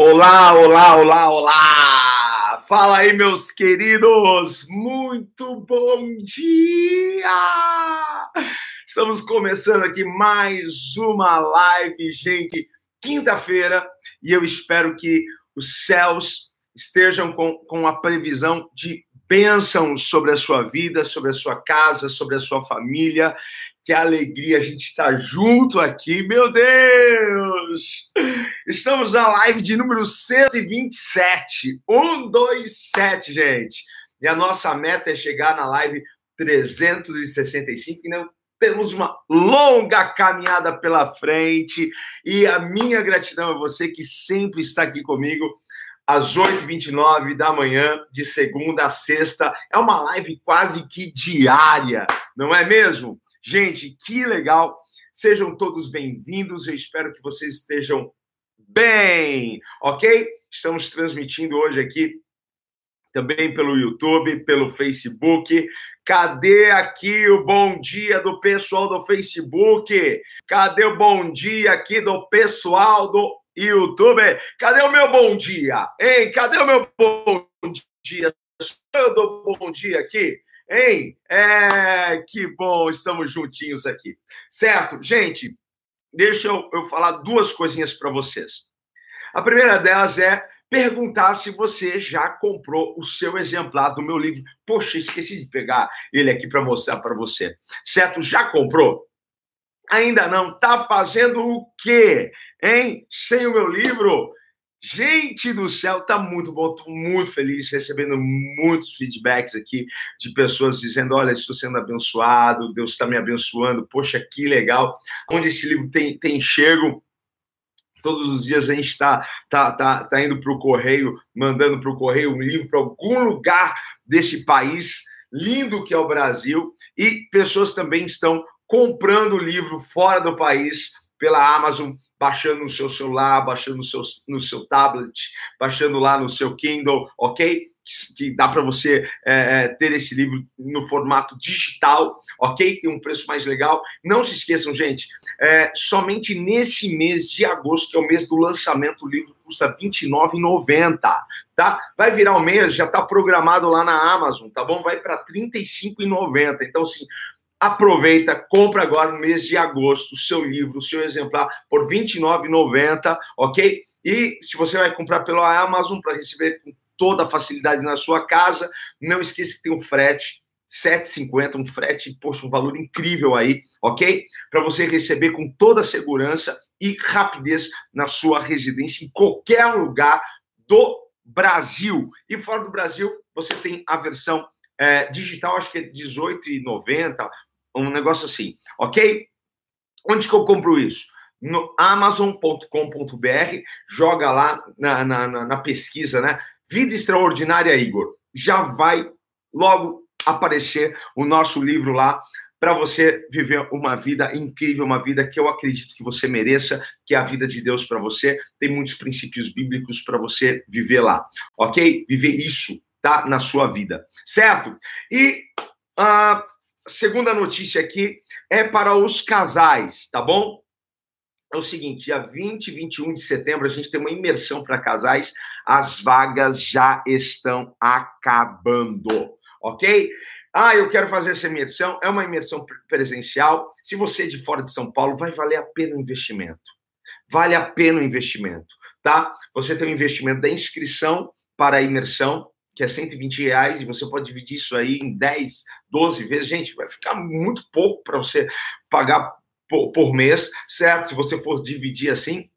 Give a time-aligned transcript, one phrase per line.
[0.00, 2.64] Olá, olá, olá, olá!
[2.68, 4.64] Fala aí, meus queridos!
[4.68, 7.24] Muito bom dia!
[8.86, 12.68] Estamos começando aqui mais uma live, gente,
[13.02, 13.84] quinta-feira,
[14.22, 15.24] e eu espero que
[15.56, 21.34] os céus estejam com, com a previsão de bênçãos sobre a sua vida, sobre a
[21.34, 23.36] sua casa, sobre a sua família.
[23.88, 28.12] Que alegria a gente estar junto aqui, meu Deus!
[28.66, 31.80] Estamos na live de número 127.
[31.88, 33.86] 127, gente.
[34.20, 36.02] E a nossa meta é chegar na live
[36.36, 38.02] 365.
[38.04, 38.28] E não
[38.60, 41.90] temos uma longa caminhada pela frente.
[42.26, 45.48] E a minha gratidão a você que sempre está aqui comigo
[46.06, 49.50] às 8h29 da manhã, de segunda a sexta.
[49.72, 53.18] É uma live quase que diária, não é mesmo?
[53.50, 54.78] Gente, que legal!
[55.10, 56.68] Sejam todos bem-vindos.
[56.68, 58.12] Eu espero que vocês estejam
[58.58, 60.28] bem, ok?
[60.50, 62.20] Estamos transmitindo hoje aqui
[63.10, 65.66] também pelo YouTube, pelo Facebook.
[66.04, 70.20] Cadê aqui o bom dia do pessoal do Facebook?
[70.46, 74.20] Cadê o bom dia aqui do pessoal do YouTube?
[74.58, 75.88] Cadê o meu bom dia?
[75.98, 76.30] Hein?
[76.32, 77.48] Cadê o meu bom
[78.04, 78.30] dia?
[78.92, 80.38] Eu dou bom dia aqui.
[80.70, 81.16] Hein?
[81.28, 84.18] É, que bom, estamos juntinhos aqui.
[84.50, 85.02] Certo?
[85.02, 85.56] Gente,
[86.12, 88.68] deixa eu, eu falar duas coisinhas para vocês.
[89.32, 94.42] A primeira delas é perguntar se você já comprou o seu exemplar do meu livro.
[94.66, 97.56] Poxa, esqueci de pegar ele aqui para mostrar para você.
[97.84, 98.20] Certo?
[98.20, 99.06] Já comprou?
[99.90, 100.58] Ainda não?
[100.58, 102.30] Tá fazendo o quê?
[102.62, 103.06] Hein?
[103.10, 104.34] Sem o meu livro?
[104.80, 109.86] Gente do céu, tá muito bom, tô muito feliz recebendo muitos feedbacks aqui
[110.20, 114.98] de pessoas dizendo: olha, estou sendo abençoado, Deus está me abençoando, poxa, que legal.
[115.30, 116.40] Onde esse livro tem, tem
[118.02, 121.90] todos os dias a gente está tá, tá, tá indo para o correio, mandando para
[121.90, 123.74] o correio um livro para algum lugar
[124.06, 130.20] desse país lindo que é o Brasil, e pessoas também estão comprando o livro fora
[130.20, 135.98] do país pela Amazon, baixando no seu celular, baixando no seu, no seu tablet, baixando
[135.98, 137.66] lá no seu Kindle, ok?
[138.16, 142.78] Que dá para você é, é, ter esse livro no formato digital, ok?
[142.80, 143.82] Tem um preço mais legal.
[144.04, 145.08] Não se esqueçam, gente,
[145.40, 149.68] é, somente nesse mês de agosto, que é o mês do lançamento, o livro custa
[149.68, 150.98] R$ 29,90,
[151.56, 151.80] tá?
[151.96, 154.82] Vai virar o mês, já está programado lá na Amazon, tá bom?
[154.82, 156.58] Vai para R$ 35,90.
[156.62, 157.06] Então, assim,
[157.60, 162.00] aproveita, compra agora no mês de agosto o seu livro, o seu exemplar por R$
[162.04, 163.82] 29,90, ok?
[164.04, 168.26] E se você vai comprar pela Amazon para receber com toda a facilidade na sua
[168.26, 168.70] casa,
[169.00, 174.26] não esqueça que tem um frete 7,50, um frete, poxa, um valor incrível aí, ok?
[174.50, 180.22] Para você receber com toda a segurança e rapidez na sua residência, em qualquer lugar
[180.66, 182.10] do Brasil.
[182.28, 184.46] E fora do Brasil, você tem a versão
[184.78, 187.28] é, digital, acho que é R$18,90,
[187.78, 189.26] um negócio assim, ok?
[190.08, 191.06] Onde que eu compro isso?
[191.40, 196.40] No amazon.com.br, joga lá na, na, na, pesquisa, né?
[196.68, 198.14] Vida Extraordinária Igor.
[198.34, 199.08] Já vai
[199.52, 202.20] logo aparecer o nosso livro lá
[202.60, 207.14] para você viver uma vida incrível, uma vida que eu acredito que você mereça, que
[207.14, 208.38] é a vida de Deus para você.
[208.58, 211.24] Tem muitos princípios bíblicos para você viver lá,
[211.56, 212.04] ok?
[212.08, 213.26] Viver isso, tá?
[213.26, 214.76] Na sua vida, certo?
[215.10, 215.44] E
[215.98, 216.42] uh,
[216.88, 220.62] segunda notícia aqui é para os casais, tá bom?
[221.52, 224.80] É o seguinte, dia 20 e 21 de setembro a gente tem uma imersão para
[224.80, 225.32] casais,
[225.66, 229.08] as vagas já estão acabando,
[229.62, 230.10] ok?
[230.52, 233.72] Ah, eu quero fazer essa imersão, é uma imersão presencial.
[233.82, 236.60] Se você é de fora de São Paulo, vai valer a pena o investimento.
[237.30, 239.34] Vale a pena o investimento, tá?
[239.54, 244.08] Você tem o investimento da inscrição para a imersão, que é 120 reais, e você
[244.08, 246.46] pode dividir isso aí em 10, 12 vezes.
[246.46, 248.46] Gente, vai ficar muito pouco para você
[248.88, 249.34] pagar
[249.68, 251.08] por, por, mês, certo?
[251.08, 252.48] Se você for dividir assim.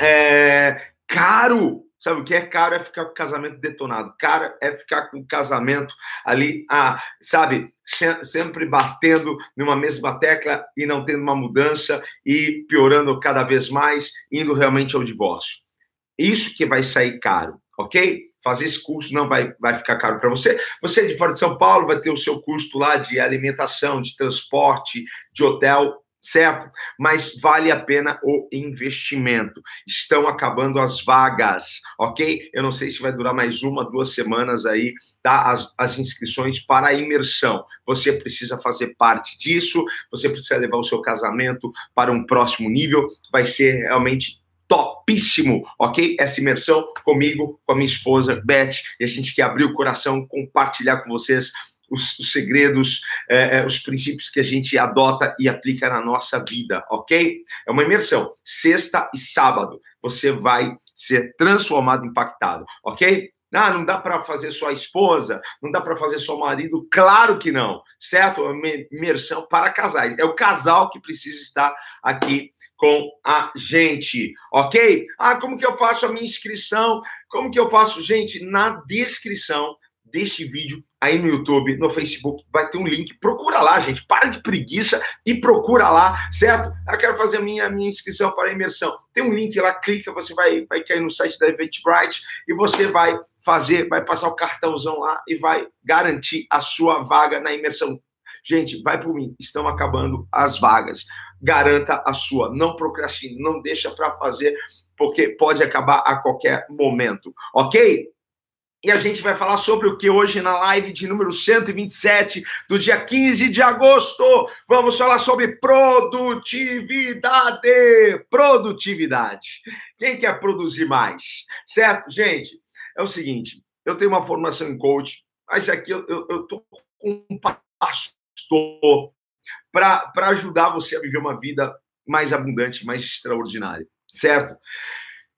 [0.00, 1.82] É caro.
[1.98, 2.76] Sabe o que é caro?
[2.76, 4.14] É ficar com o casamento detonado.
[4.20, 5.92] Caro é ficar com o casamento
[6.24, 7.74] ali, ah, sabe,
[8.22, 14.12] sempre batendo numa mesma tecla e não tendo uma mudança e piorando cada vez mais,
[14.30, 15.58] indo realmente ao divórcio.
[16.16, 18.29] Isso que vai sair caro, ok?
[18.42, 20.58] Fazer esse curso não vai, vai ficar caro para você.
[20.82, 24.00] Você é de fora de São Paulo vai ter o seu custo lá de alimentação,
[24.00, 26.70] de transporte, de hotel, certo?
[26.98, 29.60] Mas vale a pena o investimento.
[29.86, 32.50] Estão acabando as vagas, ok?
[32.52, 35.50] Eu não sei se vai durar mais uma, duas semanas aí, tá?
[35.50, 37.64] As, as inscrições para a imersão.
[37.86, 43.06] Você precisa fazer parte disso, você precisa levar o seu casamento para um próximo nível.
[43.32, 44.39] Vai ser realmente
[44.70, 46.16] topíssimo, ok?
[46.16, 50.24] Essa imersão comigo, com a minha esposa Beth, e a gente quer abrir o coração,
[50.24, 51.50] compartilhar com vocês
[51.90, 56.84] os, os segredos, é, os princípios que a gente adota e aplica na nossa vida,
[56.88, 57.42] ok?
[57.66, 58.32] É uma imersão.
[58.44, 63.28] Sexta e sábado você vai ser transformado, impactado, ok?
[63.52, 66.86] Ah, não dá para fazer só a esposa, não dá para fazer só o marido.
[66.90, 68.42] Claro que não, certo?
[68.42, 70.18] É uma imersão para casais.
[70.18, 75.06] É o casal que precisa estar aqui com a gente, ok?
[75.18, 77.02] Ah, como que eu faço a minha inscrição?
[77.28, 78.02] Como que eu faço?
[78.02, 79.76] Gente, na descrição
[80.10, 83.14] deste vídeo aí no YouTube, no Facebook, vai ter um link.
[83.18, 84.04] Procura lá, gente.
[84.06, 86.72] Para de preguiça e procura lá, certo?
[86.90, 88.96] Eu quero fazer a minha, minha inscrição para a imersão.
[89.12, 92.86] Tem um link lá, clica, você vai, vai cair no site da Eventbrite e você
[92.86, 98.00] vai fazer, vai passar o cartãozão lá e vai garantir a sua vaga na imersão.
[98.44, 101.06] Gente, vai por mim, estão acabando as vagas.
[101.42, 104.54] Garanta a sua, não procrastine, não deixa para fazer,
[104.96, 108.08] porque pode acabar a qualquer momento, ok?
[108.82, 112.78] E a gente vai falar sobre o que hoje na live de número 127 do
[112.78, 114.24] dia 15 de agosto.
[114.66, 117.60] Vamos falar sobre produtividade.
[118.30, 119.60] Produtividade.
[119.98, 121.44] Quem quer produzir mais?
[121.66, 122.58] Certo, gente?
[122.96, 126.64] É o seguinte, eu tenho uma formação em coach, mas aqui eu, tô
[126.98, 129.12] com um pastor
[129.72, 131.74] para ajudar você a viver uma vida
[132.06, 134.56] mais abundante, mais extraordinária, certo?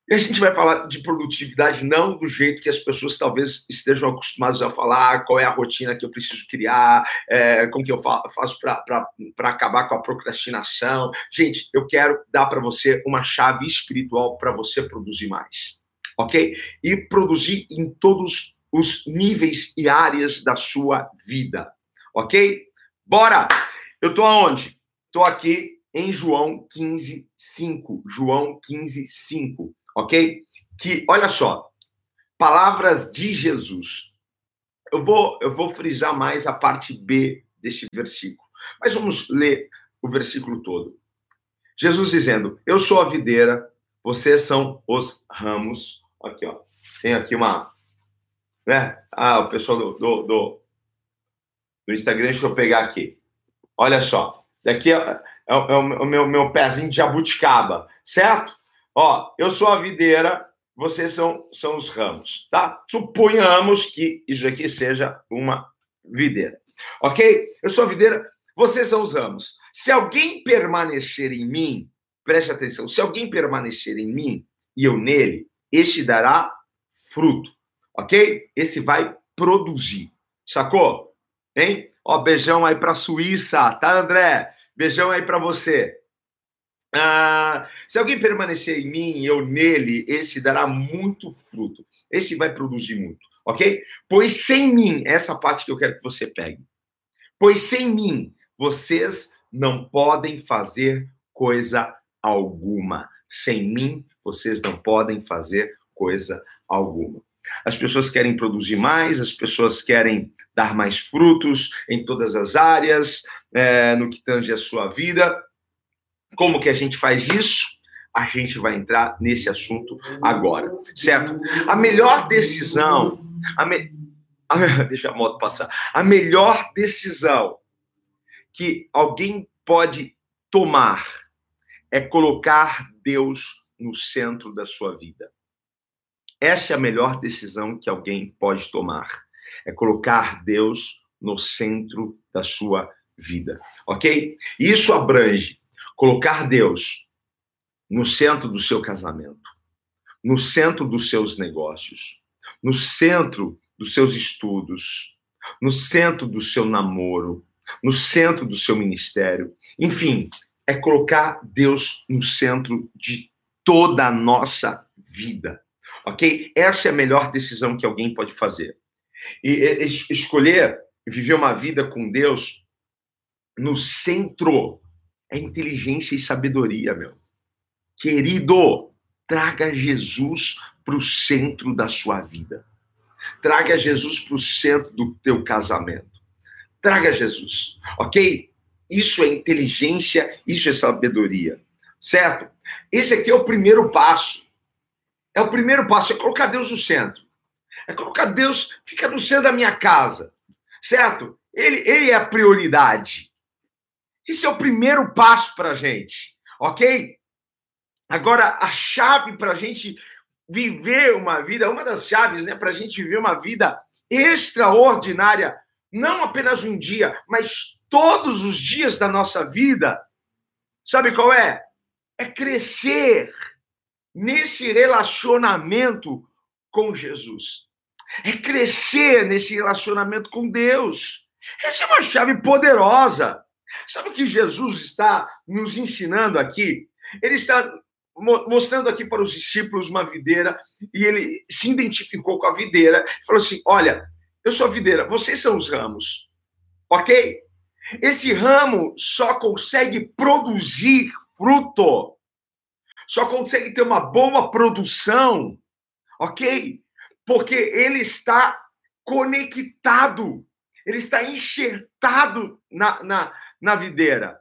[0.09, 4.09] E a gente vai falar de produtividade não do jeito que as pessoas talvez estejam
[4.09, 8.01] acostumadas a falar, qual é a rotina que eu preciso criar, é, como que eu
[8.01, 9.07] faço para
[9.39, 11.09] acabar com a procrastinação.
[11.31, 15.79] Gente, eu quero dar para você uma chave espiritual para você produzir mais,
[16.17, 16.55] ok?
[16.83, 21.71] E produzir em todos os níveis e áreas da sua vida,
[22.13, 22.63] ok?
[23.05, 23.47] Bora!
[24.01, 24.79] Eu estou aonde?
[25.05, 28.03] Estou aqui em João 15, 5.
[28.07, 30.43] João 15, 5 ok?
[30.77, 31.69] Que, olha só,
[32.37, 34.11] palavras de Jesus.
[34.91, 38.47] Eu vou, eu vou frisar mais a parte B deste versículo,
[38.79, 39.69] mas vamos ler
[40.01, 40.97] o versículo todo.
[41.77, 43.67] Jesus dizendo: Eu sou a videira,
[44.03, 46.02] vocês são os ramos.
[46.23, 46.59] Aqui, ó.
[47.01, 47.71] Tem aqui uma.
[48.65, 48.97] Né?
[49.11, 50.61] Ah, o pessoal do, do, do,
[51.87, 53.19] do Instagram, deixa eu pegar aqui.
[53.77, 54.43] Olha só.
[54.63, 58.55] Daqui é, é, é o meu, meu pezinho de jabuticaba, certo?
[58.95, 62.81] Ó, eu sou a videira, vocês são, são os ramos, tá?
[62.89, 65.69] Suponhamos que isso aqui seja uma
[66.05, 66.59] videira,
[67.01, 67.49] ok?
[67.61, 69.57] Eu sou a videira, vocês são os ramos.
[69.73, 71.89] Se alguém permanecer em mim,
[72.23, 74.45] preste atenção, se alguém permanecer em mim
[74.77, 76.53] e eu nele, este dará
[77.11, 77.51] fruto,
[77.97, 78.49] ok?
[78.55, 80.11] Esse vai produzir,
[80.45, 81.15] sacou?
[81.55, 81.91] Hein?
[82.05, 84.53] Ó, beijão aí pra Suíça, tá, André?
[84.75, 85.99] Beijão aí para você.
[86.95, 91.83] Ah, se alguém permanecer em mim eu nele, esse dará muito fruto.
[92.11, 93.81] Esse vai produzir muito, ok?
[94.07, 96.63] Pois sem mim, essa parte que eu quero que você pegue.
[97.39, 103.09] Pois sem mim, vocês não podem fazer coisa alguma.
[103.27, 107.21] Sem mim, vocês não podem fazer coisa alguma.
[107.65, 113.23] As pessoas querem produzir mais, as pessoas querem dar mais frutos em todas as áreas,
[113.53, 115.35] é, no que tange a sua vida
[116.35, 117.77] como que a gente faz isso?
[118.13, 121.39] A gente vai entrar nesse assunto agora, certo?
[121.67, 123.25] A melhor decisão,
[123.57, 123.91] a me...
[124.87, 125.69] deixa a moto passar.
[125.93, 127.57] A melhor decisão
[128.51, 130.15] que alguém pode
[130.51, 131.07] tomar
[131.89, 135.31] é colocar Deus no centro da sua vida.
[136.39, 139.23] Essa é a melhor decisão que alguém pode tomar.
[139.65, 144.35] É colocar Deus no centro da sua vida, ok?
[144.59, 145.61] Isso abrange
[145.95, 147.07] Colocar Deus
[147.89, 149.49] no centro do seu casamento,
[150.23, 152.19] no centro dos seus negócios,
[152.61, 155.17] no centro dos seus estudos,
[155.61, 157.45] no centro do seu namoro,
[157.83, 159.55] no centro do seu ministério.
[159.77, 160.29] Enfim,
[160.65, 163.31] é colocar Deus no centro de
[163.63, 165.61] toda a nossa vida.
[166.05, 166.51] Ok?
[166.55, 168.77] Essa é a melhor decisão que alguém pode fazer.
[169.43, 169.49] E
[170.09, 172.65] escolher viver uma vida com Deus
[173.57, 174.81] no centro
[175.29, 177.13] é inteligência e sabedoria, meu.
[177.97, 178.91] Querido,
[179.27, 182.65] traga Jesus para o centro da sua vida.
[183.41, 186.21] Traga Jesus para o centro do teu casamento.
[186.81, 188.49] Traga Jesus, ok?
[188.89, 191.59] Isso é inteligência, isso é sabedoria,
[191.99, 192.52] certo?
[192.91, 194.47] Esse aqui é o primeiro passo.
[195.35, 197.23] É o primeiro passo, é colocar Deus no centro.
[197.87, 200.33] É colocar Deus, fica no centro da minha casa,
[200.81, 201.39] certo?
[201.53, 203.31] Ele, ele é a prioridade.
[204.27, 207.17] Esse é o primeiro passo para a gente, ok?
[208.07, 209.97] Agora, a chave para a gente
[210.47, 215.57] viver uma vida, uma das chaves né, para a gente viver uma vida extraordinária,
[215.91, 220.01] não apenas um dia, mas todos os dias da nossa vida,
[220.85, 221.63] sabe qual é?
[222.17, 223.33] É crescer
[224.13, 226.23] nesse relacionamento
[226.69, 227.63] com Jesus.
[228.23, 231.25] É crescer nesse relacionamento com Deus.
[231.63, 233.43] Essa é uma chave poderosa.
[233.87, 236.87] Sabe o que Jesus está nos ensinando aqui?
[237.21, 237.71] Ele está
[238.15, 240.59] mostrando aqui para os discípulos uma videira
[240.93, 244.05] e ele se identificou com a videira falou assim: Olha,
[244.45, 246.29] eu sou a videira, vocês são os ramos,
[246.89, 247.39] ok?
[248.01, 251.11] Esse ramo só consegue produzir
[251.43, 252.17] fruto,
[253.05, 255.59] só consegue ter uma boa produção,
[256.17, 256.81] ok?
[257.25, 258.63] Porque ele está
[259.03, 260.47] conectado,
[260.85, 264.39] ele está enxertado na, na, na videira,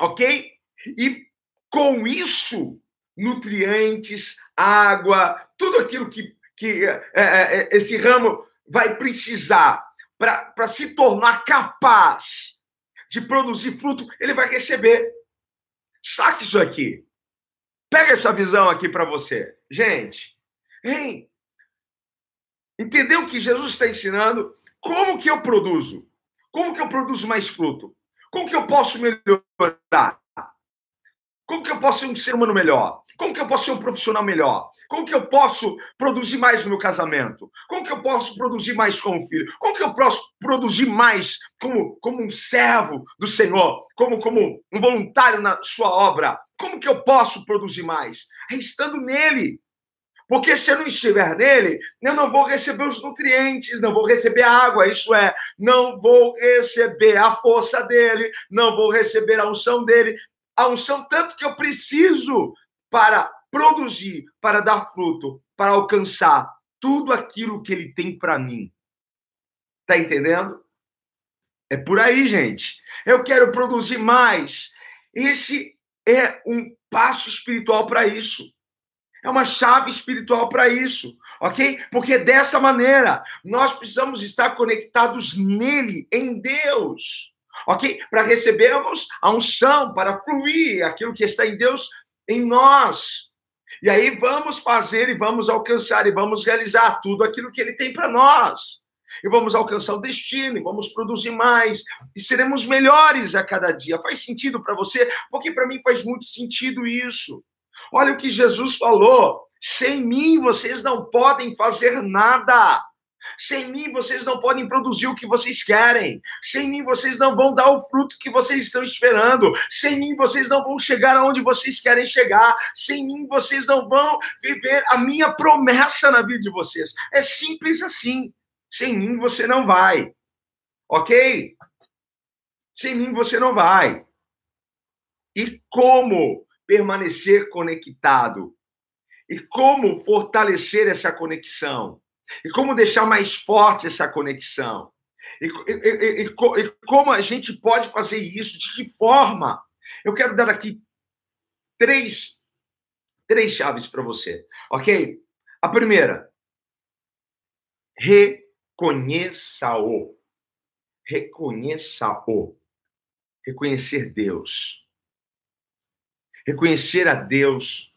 [0.00, 0.50] ok?
[0.86, 1.26] E
[1.68, 2.80] com isso,
[3.14, 10.94] nutrientes, água, tudo aquilo que, que é, é, é esse ramo vai precisar para se
[10.94, 12.58] tornar capaz
[13.10, 15.19] de produzir fruto, ele vai receber.
[16.02, 17.06] Saque isso aqui.
[17.90, 19.56] Pega essa visão aqui para você.
[19.70, 20.36] Gente,
[20.84, 21.30] hein?
[22.78, 24.54] Entendeu o que Jesus está ensinando?
[24.80, 26.08] Como que eu produzo?
[26.50, 27.94] Como que eu produzo mais fruto?
[28.30, 30.19] Como que eu posso melhorar?
[31.50, 33.02] Como que eu posso ser um ser humano melhor?
[33.18, 34.70] Como que eu posso ser um profissional melhor?
[34.88, 37.50] Como que eu posso produzir mais no meu casamento?
[37.68, 39.52] Como que eu posso produzir mais como filho?
[39.58, 43.84] Como que eu posso produzir mais como, como um servo do Senhor?
[43.96, 46.38] Como, como um voluntário na sua obra?
[46.56, 48.26] Como que eu posso produzir mais?
[48.48, 49.60] É estando nele.
[50.28, 54.42] Porque se eu não estiver nele, eu não vou receber os nutrientes, não vou receber
[54.42, 59.84] a água, isso é, não vou receber a força dele, não vou receber a unção
[59.84, 60.14] dele,
[60.56, 62.54] a unção tanto que eu preciso
[62.90, 68.72] para produzir, para dar fruto, para alcançar tudo aquilo que ele tem para mim.
[69.86, 70.64] Tá entendendo?
[71.68, 72.80] É por aí, gente.
[73.04, 74.70] Eu quero produzir mais.
[75.14, 75.76] Esse
[76.06, 78.52] é um passo espiritual para isso.
[79.22, 81.84] É uma chave espiritual para isso, ok?
[81.90, 87.30] Porque dessa maneira nós precisamos estar conectados nele, em Deus
[87.66, 88.00] ok?
[88.10, 91.88] Para recebermos a unção, para fluir aquilo que está em Deus
[92.28, 93.30] em nós.
[93.82, 97.92] E aí vamos fazer e vamos alcançar e vamos realizar tudo aquilo que Ele tem
[97.92, 98.80] para nós.
[99.24, 101.82] E vamos alcançar o destino, e vamos produzir mais,
[102.14, 104.00] e seremos melhores a cada dia.
[104.00, 105.10] Faz sentido para você?
[105.30, 107.42] Porque para mim faz muito sentido isso.
[107.92, 112.82] Olha o que Jesus falou: sem mim vocês não podem fazer nada.
[113.38, 116.20] Sem mim, vocês não podem produzir o que vocês querem.
[116.42, 119.52] Sem mim, vocês não vão dar o fruto que vocês estão esperando.
[119.70, 122.56] Sem mim, vocês não vão chegar aonde vocês querem chegar.
[122.74, 126.92] Sem mim, vocês não vão viver a minha promessa na vida de vocês.
[127.12, 128.32] É simples assim.
[128.70, 130.14] Sem mim, você não vai.
[130.88, 131.56] Ok?
[132.76, 134.04] Sem mim, você não vai.
[135.36, 138.56] E como permanecer conectado?
[139.28, 141.99] E como fortalecer essa conexão?
[142.44, 144.92] E como deixar mais forte essa conexão?
[145.40, 146.34] E, e, e, e,
[146.86, 148.58] como a gente pode fazer isso?
[148.58, 149.62] De que forma?
[150.04, 150.82] Eu quero dar aqui
[151.78, 152.40] três,
[153.26, 155.22] três chaves para você, ok?
[155.62, 156.30] A primeira,
[157.96, 160.18] reconheça-o.
[161.06, 162.58] Reconheça-o.
[163.44, 164.86] Reconhecer Deus.
[166.46, 167.92] Reconhecer a Deus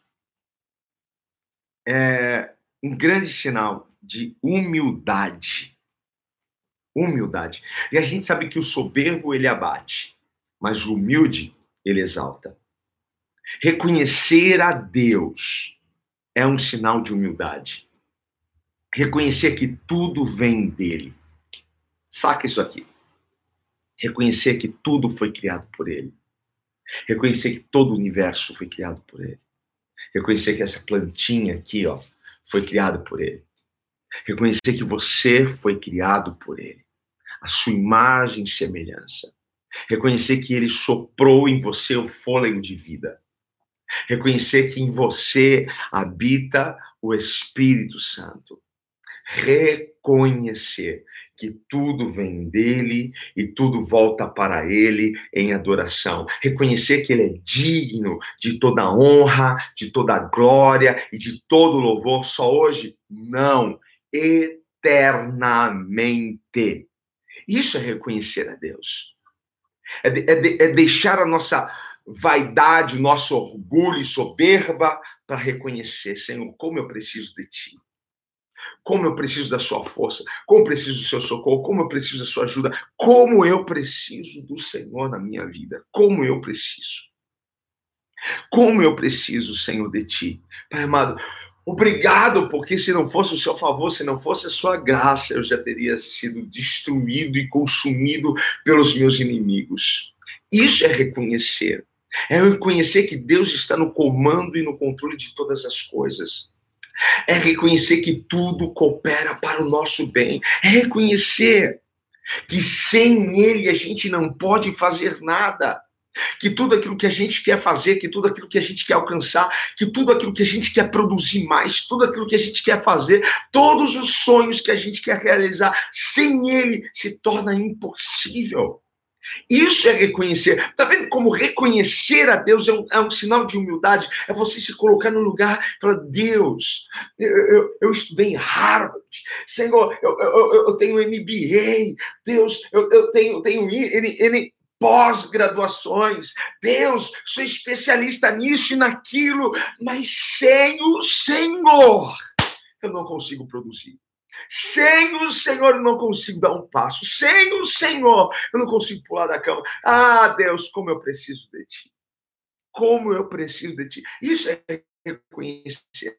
[1.86, 5.76] é um grande sinal de humildade.
[6.94, 7.62] Humildade.
[7.90, 10.16] E a gente sabe que o soberbo ele abate,
[10.60, 12.56] mas o humilde ele exalta.
[13.60, 15.78] Reconhecer a Deus
[16.34, 17.88] é um sinal de humildade.
[18.94, 21.14] Reconhecer que tudo vem dele.
[22.10, 22.86] Saca isso aqui.
[23.98, 26.12] Reconhecer que tudo foi criado por ele.
[27.08, 29.38] Reconhecer que todo o universo foi criado por ele.
[30.14, 32.00] Reconhecer que essa plantinha aqui, ó,
[32.44, 33.42] foi criada por ele.
[34.26, 36.84] Reconhecer que você foi criado por Ele,
[37.40, 39.32] a sua imagem e semelhança.
[39.88, 43.20] Reconhecer que Ele soprou em você o fôlego de vida.
[44.08, 48.60] Reconhecer que em você habita o Espírito Santo.
[49.26, 51.04] Reconhecer
[51.36, 56.26] que tudo vem dele e tudo volta para ele em adoração.
[56.42, 62.24] Reconhecer que ele é digno de toda honra, de toda glória e de todo louvor
[62.24, 62.96] só hoje?
[63.10, 63.78] Não
[64.14, 66.88] eternamente.
[67.48, 69.12] Isso é reconhecer a Deus.
[70.02, 71.70] É, de, é, de, é deixar a nossa,
[72.06, 77.76] vaidade, o nosso orgulho e soberba para reconhecer, Senhor, como eu preciso de Ti.
[78.82, 82.20] Como eu preciso da sua força, como eu preciso do seu socorro, como eu preciso
[82.20, 87.02] da sua ajuda, como eu preciso do Senhor na minha vida, como eu preciso.
[88.50, 90.42] Como eu preciso, Senhor, de ti.
[90.70, 91.20] Pai amado,
[91.64, 95.44] obrigado, porque se não fosse o seu favor, se não fosse a sua graça, eu
[95.44, 100.14] já teria sido destruído e consumido pelos meus inimigos.
[100.50, 101.84] Isso é reconhecer.
[102.30, 106.50] É reconhecer que Deus está no comando e no controle de todas as coisas.
[107.26, 110.40] É reconhecer que tudo coopera para o nosso bem.
[110.62, 111.80] É reconhecer
[112.48, 115.80] que sem Ele a gente não pode fazer nada
[116.40, 118.94] que tudo aquilo que a gente quer fazer, que tudo aquilo que a gente quer
[118.94, 122.62] alcançar, que tudo aquilo que a gente quer produzir mais, tudo aquilo que a gente
[122.62, 128.80] quer fazer, todos os sonhos que a gente quer realizar, sem ele se torna impossível.
[129.48, 130.74] Isso é reconhecer.
[130.74, 134.08] Tá vendo como reconhecer a Deus é um, é um sinal de humildade?
[134.28, 136.86] É você se colocar no lugar e falar: Deus,
[137.18, 139.00] eu, eu, eu estudei em Harvard,
[139.46, 144.53] Senhor, eu, eu, eu tenho MBA, Deus, eu, eu tenho, tenho N,
[144.84, 146.34] pós-graduações.
[146.60, 149.50] Deus, sou especialista nisso e naquilo,
[149.80, 152.14] mas sem o Senhor,
[152.82, 153.98] eu não consigo produzir.
[154.50, 157.06] Sem o Senhor, eu não consigo dar um passo.
[157.06, 159.62] Sem o Senhor, eu não consigo pular da cama.
[159.82, 161.90] Ah, Deus, como eu preciso de Ti.
[162.70, 164.02] Como eu preciso de Ti.
[164.20, 166.18] Isso é reconhecer.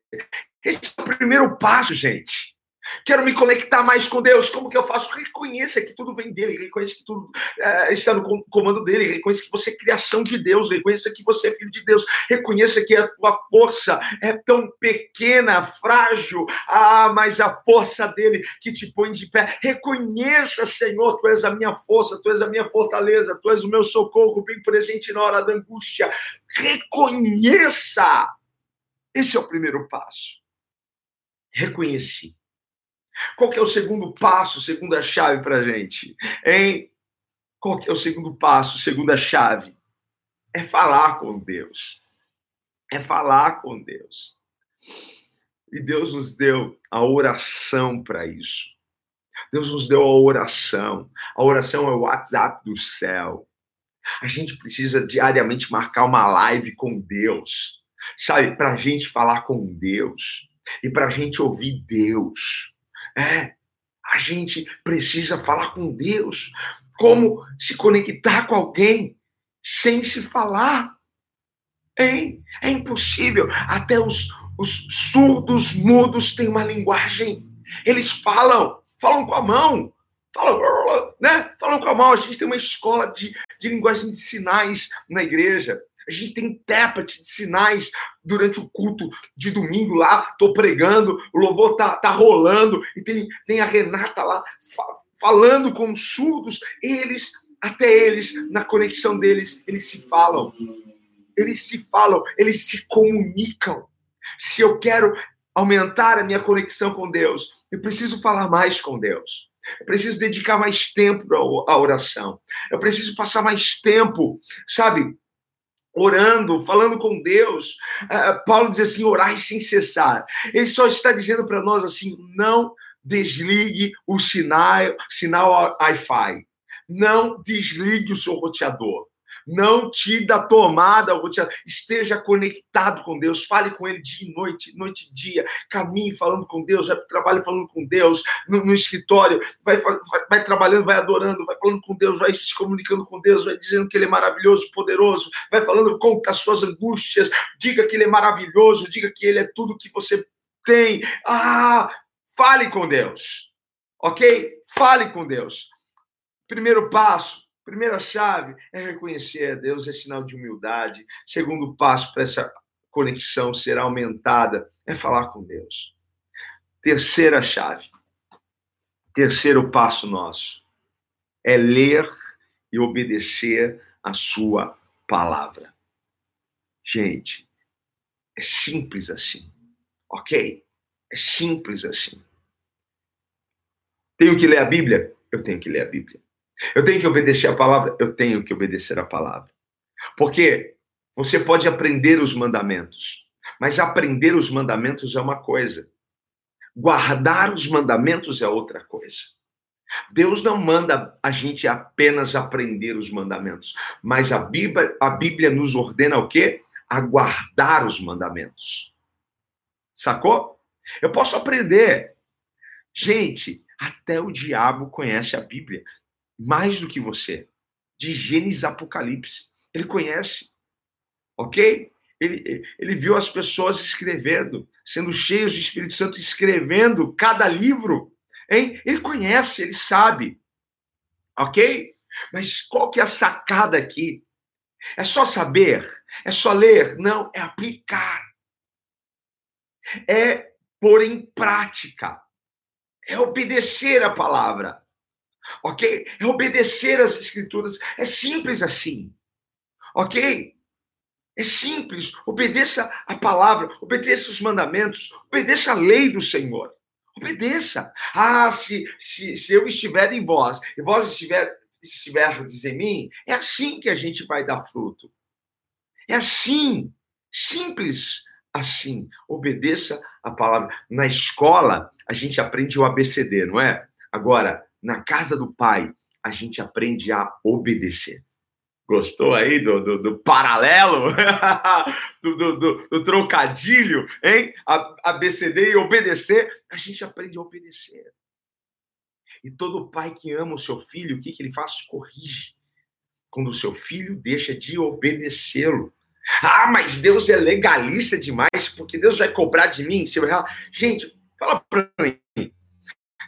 [0.63, 2.54] Esse é o primeiro passo, gente.
[3.03, 4.49] Quero me conectar mais com Deus.
[4.49, 5.13] Como que eu faço?
[5.15, 9.51] Reconheça que tudo vem dele, reconheça que tudo é, está no comando dele, reconheça que
[9.51, 13.07] você é criação de Deus, reconheça que você é filho de Deus, reconheça que a
[13.07, 19.27] tua força é tão pequena, frágil, ah, mas a força dele que te põe de
[19.27, 19.57] pé.
[19.61, 23.69] Reconheça, Senhor, tu és a minha força, tu és a minha fortaleza, tu és o
[23.69, 26.11] meu socorro bem presente na hora da angústia.
[26.49, 28.29] Reconheça.
[29.13, 30.43] Esse é o primeiro passo.
[31.51, 32.35] Reconheci
[33.35, 36.15] qual que é o segundo passo, segunda chave para a gente?
[36.45, 36.91] Hein?
[37.59, 39.75] Qual que é o segundo passo, segunda chave?
[40.53, 42.01] É falar com Deus.
[42.91, 44.35] É falar com Deus.
[45.71, 48.75] E Deus nos deu a oração para isso.
[49.51, 51.09] Deus nos deu a oração.
[51.35, 53.47] A oração é o WhatsApp do céu.
[54.21, 57.81] A gente precisa diariamente marcar uma live com Deus,
[58.17, 58.55] sabe?
[58.55, 60.47] Para a gente falar com Deus
[60.83, 62.74] e para a gente ouvir Deus.
[63.17, 63.53] É,
[64.05, 66.51] a gente precisa falar com Deus.
[66.97, 69.17] Como se conectar com alguém
[69.63, 70.95] sem se falar?
[71.97, 72.43] Hein?
[72.61, 73.47] É impossível.
[73.67, 77.45] Até os, os surdos, mudos têm uma linguagem.
[77.85, 79.93] Eles falam, falam com a mão.
[80.33, 80.59] Falam,
[81.19, 81.53] né?
[81.59, 82.11] Falam com a mão.
[82.11, 85.81] A gente tem uma escola de, de linguagem de sinais na igreja.
[86.07, 87.89] A gente tem intérprete de sinais
[88.23, 93.27] durante o culto de domingo lá, tô pregando, o louvor tá, tá rolando, e tem,
[93.45, 94.43] tem a Renata lá
[94.75, 94.83] fa
[95.17, 100.53] falando com surdos, eles, até eles, na conexão deles, eles se falam.
[101.37, 103.85] Eles se falam, eles se comunicam.
[104.37, 105.13] Se eu quero
[105.53, 109.49] aumentar a minha conexão com Deus, eu preciso falar mais com Deus.
[109.79, 111.25] Eu preciso dedicar mais tempo
[111.67, 112.39] à oração.
[112.69, 115.17] Eu preciso passar mais tempo, sabe,
[115.95, 117.77] orando, falando com Deus.
[118.03, 120.25] Uh, Paulo diz assim: orai sem cessar.
[120.53, 126.45] Ele só está dizendo para nós assim: não desligue o sinal, sinal Wi-Fi.
[126.87, 129.07] Não desligue o seu roteador.
[129.45, 131.13] Não tire da tomada.
[131.65, 133.45] Esteja conectado com Deus.
[133.45, 135.45] Fale com Ele dia e noite, noite e dia.
[135.69, 136.87] Caminhe falando com Deus.
[136.87, 138.23] Vai para o trabalho falando com Deus.
[138.47, 139.39] No, no escritório.
[139.63, 141.45] Vai, vai, vai, trabalhando, vai adorando.
[141.45, 142.19] Vai falando com Deus.
[142.19, 143.45] Vai se comunicando com Deus.
[143.45, 145.29] Vai dizendo que Ele é maravilhoso, poderoso.
[145.51, 147.29] Vai falando com as suas angústias.
[147.59, 148.89] Diga que Ele é maravilhoso.
[148.89, 150.25] Diga que Ele é tudo que você
[150.63, 151.01] tem.
[151.25, 151.91] Ah,
[152.35, 153.51] fale com Deus.
[154.01, 154.53] Ok?
[154.75, 155.69] Fale com Deus.
[156.47, 161.05] Primeiro passo, Primeira chave é reconhecer a Deus, é sinal de humildade.
[161.25, 162.53] Segundo passo para essa
[162.91, 165.95] conexão ser aumentada é falar com Deus.
[166.81, 167.89] Terceira chave,
[169.13, 170.63] terceiro passo nosso
[171.43, 172.07] é ler
[172.71, 175.73] e obedecer a sua palavra.
[176.83, 177.49] Gente,
[178.37, 179.51] é simples assim,
[180.09, 180.63] ok?
[181.11, 182.23] É simples assim.
[184.17, 185.15] Tenho que ler a Bíblia?
[185.31, 186.24] Eu tenho que ler a Bíblia.
[186.73, 187.95] Eu tenho que obedecer a palavra?
[187.99, 189.49] Eu tenho que obedecer a palavra.
[190.17, 190.75] Porque
[191.15, 193.27] você pode aprender os mandamentos,
[193.59, 195.89] mas aprender os mandamentos é uma coisa.
[196.75, 199.17] Guardar os mandamentos é outra coisa.
[200.11, 205.75] Deus não manda a gente apenas aprender os mandamentos, mas a Bíblia, a Bíblia nos
[205.75, 206.63] ordena o quê?
[206.89, 208.93] A guardar os mandamentos.
[209.93, 210.59] Sacou?
[211.01, 212.15] Eu posso aprender.
[212.93, 215.83] Gente, até o diabo conhece a Bíblia
[216.37, 217.49] mais do que você.
[217.97, 219.49] De Gênesis Apocalipse.
[219.73, 220.49] Ele conhece.
[221.37, 221.91] Ok?
[222.19, 228.15] Ele, ele viu as pessoas escrevendo, sendo cheios de Espírito Santo, escrevendo cada livro
[228.49, 228.81] Hein?
[228.85, 230.39] Ele conhece, ele sabe.
[231.37, 231.95] Ok?
[232.31, 234.25] Mas qual que é a sacada aqui?
[234.95, 236.03] É só saber?
[236.23, 236.95] É só ler?
[236.97, 238.23] Não, é aplicar.
[240.07, 242.21] É pôr em prática.
[243.07, 244.83] É obedecer a palavra.
[245.63, 246.07] Ok?
[246.19, 247.79] É obedecer as escrituras.
[247.97, 249.13] É simples assim.
[249.93, 250.55] Ok?
[251.37, 252.13] É simples.
[252.25, 256.73] Obedeça a palavra, obedeça os mandamentos, obedeça a lei do Senhor.
[257.15, 257.93] Obedeça.
[258.13, 263.33] Ah, se, se, se eu estiver em vós e vós estiver, estiverdes em mim, é
[263.33, 265.11] assim que a gente vai dar fruto.
[266.07, 266.93] É assim,
[267.31, 269.09] simples assim.
[269.27, 270.73] Obedeça a palavra.
[270.89, 273.87] Na escola, a gente aprende o ABCD, não é?
[274.11, 275.91] Agora, na casa do pai,
[276.23, 278.23] a gente aprende a obedecer.
[278.87, 281.11] Gostou aí do, do, do paralelo?
[282.21, 284.53] do, do, do, trocadilho, hein?
[285.03, 286.51] ABCD e obedecer.
[286.71, 288.13] A gente aprende a obedecer.
[289.43, 291.81] E todo pai que ama o seu filho, o que, que ele faz?
[291.81, 292.53] Corrige.
[293.31, 295.91] Quando o seu filho deixa de obedecê-lo.
[296.43, 300.27] Ah, mas Deus é legalista demais, porque Deus vai cobrar de mim se eu
[300.71, 302.51] Gente, fala para mim.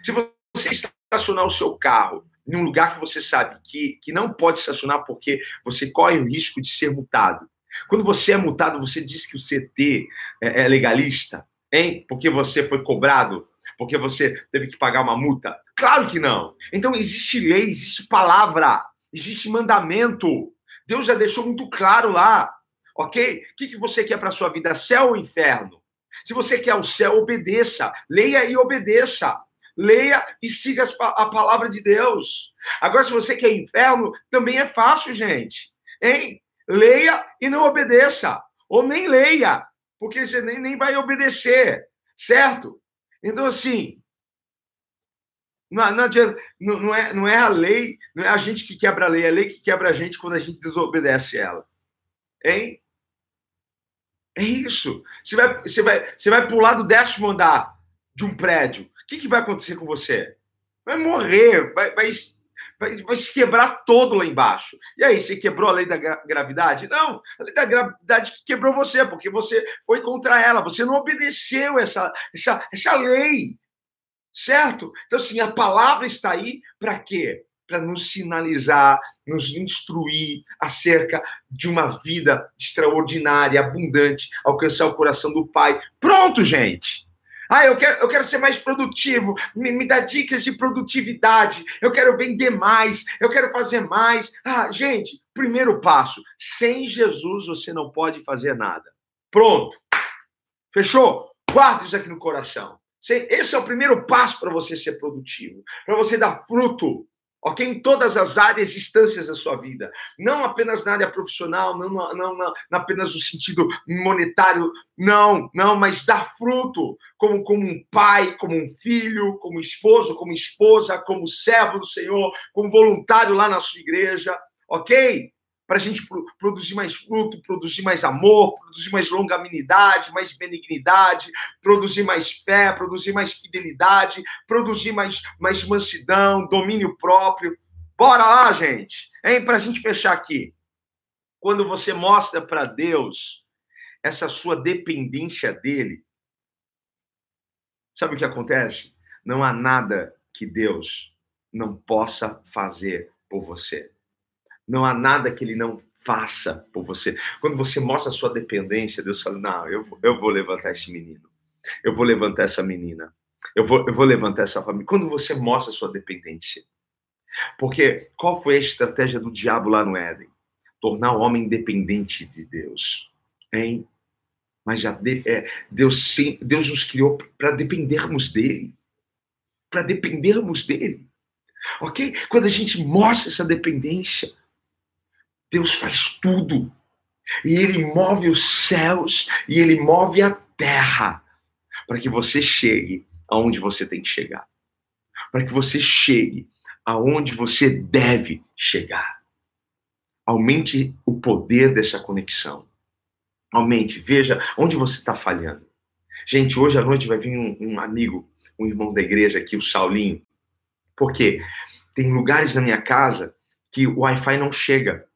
[0.04, 0.70] Se você
[1.12, 5.04] estacionar o seu carro em um lugar que você sabe que, que não pode estacionar
[5.06, 7.48] porque você corre o risco de ser multado.
[7.90, 10.08] Quando você é multado, você diz que o CT
[10.42, 12.06] é, é legalista, hein?
[12.08, 15.56] Porque você foi cobrado, porque você teve que pagar uma multa.
[15.76, 16.56] Claro que não.
[16.72, 20.52] Então existe lei, existe palavra, existe mandamento.
[20.88, 22.52] Deus já deixou muito claro lá,
[22.98, 23.44] ok?
[23.54, 25.82] O que, que você quer para sua vida, céu ou inferno?
[26.24, 27.94] Se você quer o céu, obedeça.
[28.10, 29.38] Leia e obedeça
[29.78, 32.52] leia e siga a palavra de Deus.
[32.82, 35.72] Agora, se você quer inferno, também é fácil, gente.
[36.02, 36.42] Hein?
[36.68, 38.44] Leia e não obedeça.
[38.68, 39.66] Ou nem leia,
[40.00, 42.82] porque você nem, nem vai obedecer, certo?
[43.24, 44.02] Então, assim,
[45.72, 48.76] não, não, adianta, não, não, é, não é a lei, não é a gente que
[48.76, 51.66] quebra a lei, é a lei que quebra a gente quando a gente desobedece ela.
[52.44, 52.82] Hein?
[54.38, 55.04] É isso.
[55.24, 57.78] Você vai, você vai, você vai pular do décimo andar
[58.16, 60.36] de um prédio que, que vai acontecer com você?
[60.86, 62.12] Vai morrer, vai, vai,
[62.80, 64.78] vai, vai se quebrar todo lá embaixo.
[64.98, 66.88] E aí, você quebrou a lei da gravidade?
[66.88, 70.96] Não, a lei da gravidade que quebrou você, porque você foi contra ela, você não
[70.96, 73.58] obedeceu essa, essa, essa lei.
[74.34, 74.92] Certo?
[75.08, 77.44] Então, assim, a palavra está aí para quê?
[77.66, 85.48] Para nos sinalizar, nos instruir acerca de uma vida extraordinária, abundante, alcançar o coração do
[85.48, 85.82] Pai.
[86.00, 87.07] Pronto, gente.
[87.50, 89.36] Ah, eu quero, eu quero ser mais produtivo.
[89.56, 91.64] Me, me dá dicas de produtividade.
[91.82, 93.04] Eu quero vender mais.
[93.20, 94.32] Eu quero fazer mais.
[94.44, 98.92] Ah, gente, primeiro passo: sem Jesus você não pode fazer nada.
[99.32, 99.78] Pronto.
[100.74, 101.32] Fechou?
[101.52, 102.78] Guarda isso aqui no coração.
[103.10, 107.08] Esse é o primeiro passo para você ser produtivo, para você dar fruto
[107.42, 107.66] ok?
[107.66, 109.92] Em todas as áreas e instâncias da sua vida.
[110.18, 116.06] Não apenas na área profissional, não, não, não, apenas no sentido monetário, não, não, mas
[116.06, 121.80] dar fruto como, como um pai, como um filho, como esposo, como esposa, como servo
[121.80, 124.38] do Senhor, como voluntário lá na sua igreja,
[124.70, 125.32] ok?
[125.68, 126.08] Para a gente
[126.40, 131.30] produzir mais fruto, produzir mais amor, produzir mais longanimidade, mais benignidade,
[131.62, 137.58] produzir mais fé, produzir mais fidelidade, produzir mais, mais mansidão, domínio próprio.
[137.98, 139.12] Bora lá, gente?
[139.46, 140.56] Para a gente fechar aqui.
[141.40, 143.46] Quando você mostra para Deus
[144.02, 146.04] essa sua dependência dele,
[147.94, 148.94] sabe o que acontece?
[149.26, 151.14] Não há nada que Deus
[151.52, 153.92] não possa fazer por você.
[154.68, 157.18] Não há nada que ele não faça por você.
[157.42, 161.30] Quando você mostra a sua dependência, Deus fala: Não, eu, eu vou levantar esse menino.
[161.84, 163.14] Eu vou levantar essa menina.
[163.56, 164.86] Eu vou, eu vou levantar essa família.
[164.86, 166.64] Quando você mostra a sua dependência.
[167.58, 170.28] Porque qual foi a estratégia do diabo lá no Éden?
[170.82, 173.12] Tornar o homem dependente de Deus.
[173.54, 173.88] Hein?
[174.66, 178.74] Mas já de, é, Deus, sim, Deus nos criou para dependermos dele.
[179.70, 181.06] Para dependermos dele.
[181.82, 182.16] Ok?
[182.30, 184.32] Quando a gente mostra essa dependência,
[185.52, 186.72] Deus faz tudo.
[187.44, 191.24] E ele move os céus e ele move a terra
[191.88, 194.48] para que você chegue aonde você tem que chegar.
[195.32, 196.48] Para que você chegue
[196.86, 199.22] aonde você deve chegar.
[200.26, 202.68] Aumente o poder dessa conexão.
[203.52, 205.66] Aumente, veja onde você está falhando.
[206.26, 208.30] Gente, hoje à noite vai vir um, um, amigo,
[208.60, 210.22] um irmão da igreja aqui, o Saulinho.
[210.96, 211.42] Por quê?
[211.94, 213.34] Tem lugares na minha casa
[213.72, 215.07] que o Wi-Fi não chega.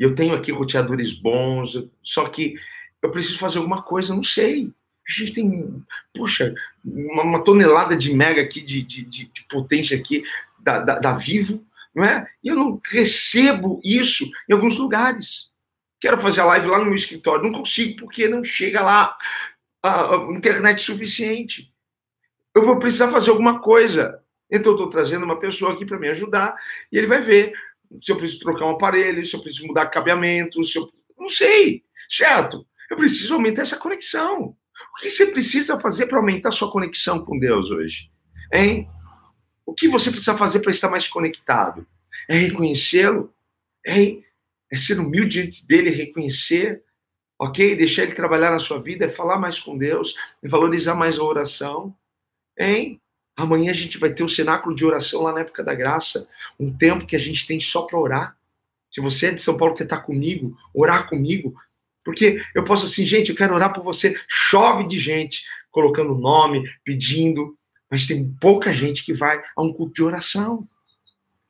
[0.00, 2.54] Eu tenho aqui roteadores bons, só que
[3.02, 4.72] eu preciso fazer alguma coisa, não sei.
[5.06, 5.84] A gente tem,
[6.14, 10.24] puxa, uma, uma tonelada de mega aqui, de, de, de potência aqui,
[10.58, 11.62] da, da, da Vivo,
[11.94, 12.26] não é?
[12.42, 15.50] E eu não recebo isso em alguns lugares.
[16.00, 19.14] Quero fazer a live lá no meu escritório, não consigo porque não chega lá
[19.82, 21.70] a, a internet suficiente.
[22.54, 24.18] Eu vou precisar fazer alguma coisa.
[24.50, 26.56] Então eu estou trazendo uma pessoa aqui para me ajudar
[26.90, 27.52] e ele vai ver
[28.00, 31.82] se eu preciso trocar um aparelho, se eu preciso mudar cabeamento, se eu não sei,
[32.08, 32.66] certo?
[32.90, 34.56] Eu preciso aumentar essa conexão.
[34.92, 38.10] O que você precisa fazer para aumentar sua conexão com Deus hoje?
[38.52, 38.88] Hein?
[39.64, 41.86] O que você precisa fazer para estar mais conectado?
[42.28, 43.32] É reconhecê-lo?
[43.86, 44.18] É,
[44.70, 46.82] é ser humilde diante dele, reconhecer,
[47.38, 47.76] ok?
[47.76, 51.24] Deixar ele trabalhar na sua vida, é falar mais com Deus, é valorizar mais a
[51.24, 51.94] oração,
[52.58, 52.99] hein?
[53.40, 56.28] Amanhã a gente vai ter o um cenáculo de oração lá na época da graça,
[56.58, 58.36] um tempo que a gente tem só para orar.
[58.92, 61.54] Se você é de São Paulo, quer estar comigo, orar comigo,
[62.04, 64.14] porque eu posso assim, gente, eu quero orar por você.
[64.28, 67.56] Chove de gente colocando nome, pedindo,
[67.90, 70.62] mas tem pouca gente que vai a um culto de oração.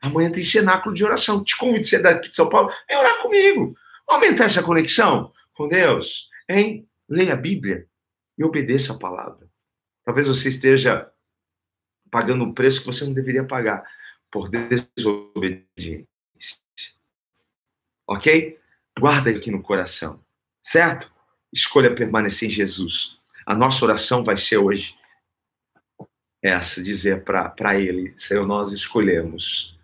[0.00, 1.42] Amanhã tem cenáculo de oração.
[1.42, 3.76] Te convido, você é daqui de São Paulo, vem orar comigo.
[4.07, 6.85] Aumentar essa conexão com Deus, hein?
[7.09, 7.85] Leia a Bíblia
[8.38, 9.48] e obedeça a palavra.
[10.05, 11.11] Talvez você esteja
[12.11, 13.85] pagando um preço que você não deveria pagar
[14.31, 16.07] por desobediência.
[18.07, 18.59] Ok?
[18.99, 20.25] Guarda aqui no coração,
[20.62, 21.12] certo?
[21.53, 23.18] Escolha permanecer em Jesus.
[23.46, 24.94] A nossa oração vai ser hoje
[26.42, 29.79] essa, dizer para Ele, Senhor, nós escolhemos,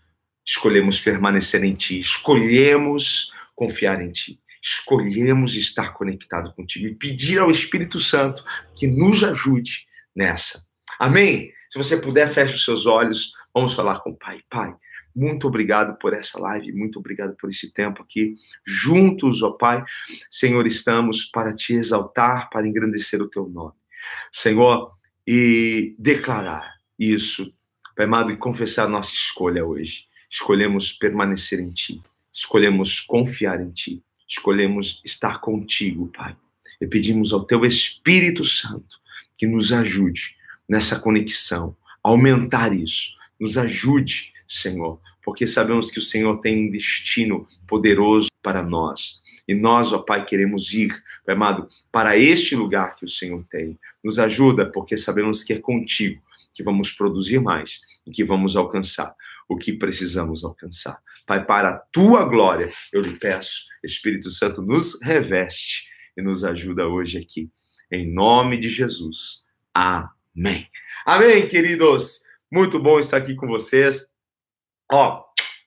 [0.45, 7.51] escolhemos permanecer em Ti, escolhemos confiar em Ti, escolhemos estar conectado contigo e pedir ao
[7.51, 10.67] Espírito Santo que nos ajude nessa.
[10.99, 11.53] Amém?
[11.77, 14.41] Se você puder, feche os seus olhos, vamos falar com o Pai.
[14.49, 14.75] Pai,
[15.15, 18.35] muito obrigado por essa live, muito obrigado por esse tempo aqui.
[18.65, 19.85] Juntos, ó Pai,
[20.31, 23.75] Senhor, estamos para te exaltar, para engrandecer o teu nome.
[24.33, 24.91] Senhor,
[25.27, 27.53] e declarar isso,
[27.95, 30.07] Pai amado, e confessar nossa escolha hoje.
[30.31, 36.35] Escolhemos permanecer em Ti, escolhemos confiar em Ti, escolhemos estar contigo, Pai.
[36.81, 38.99] E pedimos ao Teu Espírito Santo
[39.37, 40.36] que nos ajude
[40.69, 47.47] nessa conexão, aumentar isso, nos ajude, Senhor, porque sabemos que o Senhor tem um destino
[47.67, 49.21] poderoso para nós.
[49.49, 53.79] E nós, ó Pai, queremos ir, amado, para este lugar que o Senhor tem.
[54.03, 56.23] Nos ajuda, porque sabemos que é contigo
[56.55, 59.15] que vamos produzir mais e que vamos alcançar
[59.49, 61.01] o que precisamos alcançar.
[61.27, 66.87] Pai, para a tua glória, eu lhe peço, Espírito Santo, nos reveste e nos ajuda
[66.87, 67.51] hoje aqui.
[67.91, 69.45] Em nome de Jesus.
[69.75, 70.16] Amém.
[71.07, 72.25] Amém, queridos.
[72.53, 74.13] Muito bom estar aqui com vocês.
[74.93, 75.25] Ó,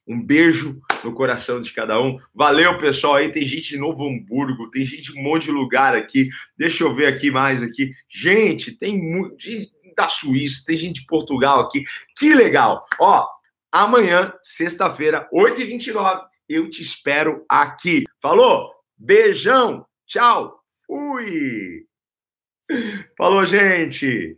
[0.07, 2.19] um beijo no coração de cada um.
[2.35, 3.15] Valeu, pessoal.
[3.15, 6.29] Aí tem gente de Novo Hamburgo, tem gente de um monte de lugar aqui.
[6.55, 7.93] Deixa eu ver aqui mais aqui.
[8.07, 8.95] Gente, tem
[9.39, 11.83] gente da Suíça, tem gente de Portugal aqui.
[12.15, 12.85] Que legal.
[12.99, 13.27] Ó,
[13.71, 18.03] amanhã, sexta-feira, 8h29, eu te espero aqui.
[18.21, 18.71] Falou?
[18.95, 19.83] Beijão.
[20.05, 20.59] Tchau.
[20.85, 21.85] Fui.
[23.17, 24.37] Falou, gente.